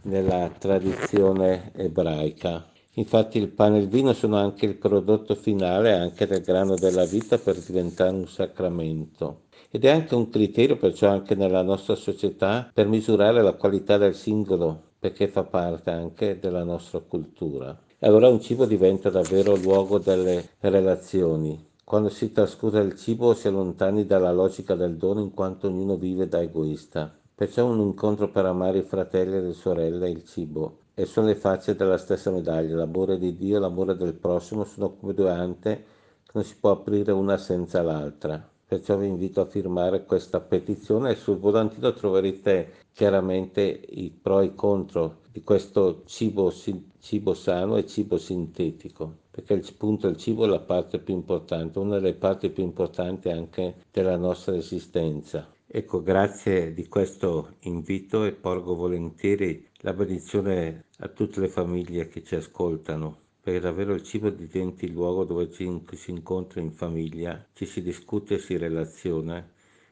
nella 0.04 0.50
tradizione 0.58 1.73
ebraica. 1.76 2.71
Infatti 2.93 3.39
il 3.39 3.50
pane 3.50 3.80
e 3.80 3.82
il 3.82 3.89
vino 3.89 4.13
sono 4.13 4.38
anche 4.38 4.65
il 4.65 4.76
prodotto 4.76 5.36
finale 5.36 5.91
anche 5.91 6.26
del 6.28 6.41
grano 6.41 6.76
della 6.76 7.04
vita 7.04 7.38
per 7.38 7.58
diventare 7.58 8.15
un 8.15 8.28
sacramento. 8.30 9.46
Ed 9.69 9.84
è 9.84 9.89
anche 9.89 10.15
un 10.15 10.30
criterio 10.30 10.77
perciò 10.77 11.10
anche 11.10 11.36
nella 11.36 11.62
nostra 11.62 11.95
società 11.95 12.71
per 12.73 12.88
misurare 12.88 13.41
la 13.41 13.53
qualità 13.53 13.97
del 13.97 14.15
singolo, 14.15 14.82
perché 14.97 15.27
fa 15.27 15.43
parte 15.43 15.91
anche 15.91 16.39
della 16.39 16.63
nostra 16.63 16.99
cultura. 16.99 17.77
Allora 17.99 18.30
un 18.30 18.39
cibo 18.39 18.65
diventa 18.65 19.10
davvero 19.10 19.56
luogo 19.56 19.97
delle 19.97 20.51
relazioni. 20.60 21.65
Quando 21.84 22.10
si 22.10 22.32
trascura 22.32 22.80
il 22.80 22.95
cibo 22.95 23.34
si 23.34 23.47
allontani 23.47 24.06
dalla 24.06 24.32
logica 24.32 24.75
del 24.75 24.95
dono 24.95 25.19
in 25.19 25.34
quanto 25.34 25.67
ognuno 25.67 25.97
vive 25.97 26.27
da 26.27 26.41
egoista. 26.41 27.13
Perciò 27.36 27.65
un 27.65 27.80
incontro 27.82 28.30
per 28.30 28.45
amare 28.45 28.80
i 28.80 28.84
fratelli 28.84 29.36
e 29.36 29.41
le 29.41 29.53
sorelle 29.53 30.08
e 30.08 30.12
il 30.12 30.23
cibo. 30.23 30.77
E 30.93 31.06
sono 31.06 31.27
le 31.27 31.36
facce 31.36 31.75
della 31.75 31.97
stessa 31.97 32.32
medaglia. 32.32 32.75
L'amore 32.75 33.17
di 33.17 33.36
Dio 33.36 33.58
e 33.58 33.60
l'amore 33.60 33.97
del 33.97 34.13
prossimo 34.13 34.63
sono 34.63 34.95
come 34.95 35.13
due 35.13 35.30
ante 35.30 35.84
che 36.23 36.32
non 36.34 36.43
si 36.43 36.56
può 36.60 36.71
aprire 36.71 37.12
una 37.12 37.38
senza 37.38 37.82
l'altra. 37.82 38.47
Perciò 38.69 38.97
vi 38.97 39.08
invito 39.08 39.39
a 39.39 39.45
firmare 39.45 40.03
questa 40.03 40.41
petizione 40.41 41.12
e 41.12 41.15
sul 41.15 41.38
volantino 41.38 41.93
troverete 41.93 42.73
chiaramente 42.91 43.62
i 43.62 44.10
pro 44.10 44.41
e 44.41 44.47
i 44.47 44.56
contro 44.56 45.19
di 45.32 45.41
questo 45.41 46.01
cibo, 46.06 46.51
cibo 46.99 47.34
sano 47.34 47.77
e 47.77 47.86
cibo 47.88 48.17
sintetico, 48.17 49.19
perché 49.32 49.53
il 49.53 49.73
punto 49.77 50.10
il 50.10 50.17
cibo 50.17 50.43
è 50.43 50.47
la 50.49 50.60
parte 50.60 50.99
più 50.99 51.13
importante, 51.13 51.80
una 51.80 51.99
delle 51.99 52.15
parti 52.15 52.49
più 52.49 52.63
importanti 52.63 53.30
anche 53.30 53.75
della 53.89 54.17
nostra 54.17 54.58
esistenza. 54.58 55.47
Ecco, 55.65 56.01
grazie 56.01 56.73
di 56.73 56.89
questo 56.89 57.56
invito 57.62 58.25
e 58.25 58.34
porgo 58.34 58.75
volentieri 58.75 59.65
la 59.77 59.93
benedizione 59.93 60.88
a 60.99 61.08
tutte 61.08 61.39
le 61.39 61.47
famiglie 61.47 62.10
che 62.10 62.21
ci 62.21 62.36
ascoltano, 62.36 63.27
perché 63.47 63.62
davvero 63.62 63.93
il 63.93 64.03
cibo 64.03 64.29
diventi 64.29 64.83
il 64.83 64.91
luogo 64.91 65.23
dove 65.23 65.49
ci, 65.49 65.81
si 65.93 66.12
incontra 66.12 66.60
in 66.60 66.73
famiglia, 66.73 67.47
ci 67.53 67.65
si 67.65 67.81
discute, 67.81 68.39
si 68.39 68.57
relaziona 68.57 69.49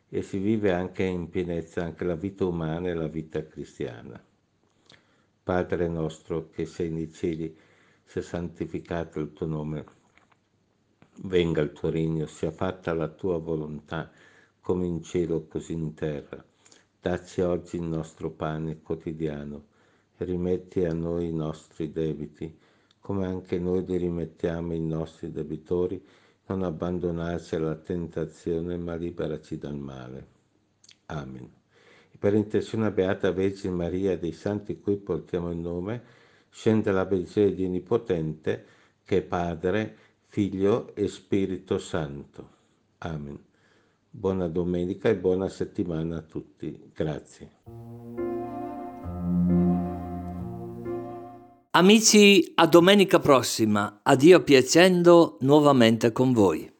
e 0.09 0.21
si 0.23 0.39
vive 0.39 0.73
anche 0.73 1.03
in 1.03 1.29
pienezza 1.29 1.81
anche 1.81 2.03
la 2.03 2.15
vita 2.15 2.43
umana 2.43 2.89
e 2.89 2.93
la 2.93 3.07
vita 3.07 3.47
cristiana. 3.47 4.21
Padre 5.41 5.87
nostro 5.87 6.49
che 6.49 6.65
sei 6.65 6.89
nei 6.89 7.09
cieli, 7.13 7.55
sia 8.03 8.21
santificato 8.21 9.21
il 9.21 9.31
tuo 9.31 9.45
nome, 9.45 9.85
venga 11.21 11.61
il 11.61 11.71
tuo 11.71 11.89
regno, 11.89 12.25
sia 12.25 12.51
fatta 12.51 12.93
la 12.93 13.07
tua 13.07 13.37
volontà 13.37 14.11
come 14.59 14.85
in 14.85 15.01
cielo 15.01 15.45
così 15.47 15.71
in 15.71 15.93
terra. 15.93 16.43
Dacci 16.99 17.39
oggi 17.39 17.77
il 17.77 17.83
nostro 17.83 18.31
pane 18.31 18.81
quotidiano 18.81 19.67
e 20.17 20.25
rimetti 20.25 20.83
a 20.83 20.93
noi 20.93 21.29
i 21.29 21.33
nostri 21.33 21.93
debiti, 21.93 22.63
come 23.05 23.27
anche 23.27 23.59
noi 23.59 23.85
li 23.85 23.97
rimettiamo 23.97 24.71
ai 24.71 24.81
nostri 24.81 25.31
debitori, 25.31 26.03
non 26.47 26.63
abbandonarci 26.63 27.53
alla 27.53 27.75
tentazione, 27.75 28.77
ma 28.77 28.95
liberaci 28.95 29.59
dal 29.59 29.77
male. 29.77 30.27
Amen. 31.05 31.47
E 32.11 32.17
per 32.17 32.33
intercessione 32.33 32.91
Beata 32.91 33.31
Vergine 33.31 33.75
Maria 33.75 34.17
dei 34.17 34.31
santi 34.31 34.79
cui 34.79 34.95
portiamo 34.95 35.51
il 35.51 35.57
nome, 35.57 36.01
scende 36.49 36.91
la 36.91 37.05
benedizione 37.05 37.53
di 37.53 37.65
Onnipotente, 37.65 38.65
che 39.03 39.17
è 39.17 39.21
Padre, 39.21 39.95
Figlio 40.25 40.95
e 40.95 41.07
Spirito 41.07 41.77
Santo. 41.77 42.49
Amen. 42.97 43.37
Buona 44.09 44.47
domenica 44.47 45.09
e 45.09 45.15
buona 45.15 45.47
settimana 45.47 46.17
a 46.17 46.21
tutti. 46.21 46.89
Grazie. 46.91 48.44
Amici, 51.77 52.53
a 52.55 52.67
domenica 52.67 53.19
prossima. 53.19 53.99
A 54.01 54.15
Dio 54.15 54.41
piacendo 54.43 55.37
nuovamente 55.41 56.13
con 56.13 56.31
voi. 56.31 56.74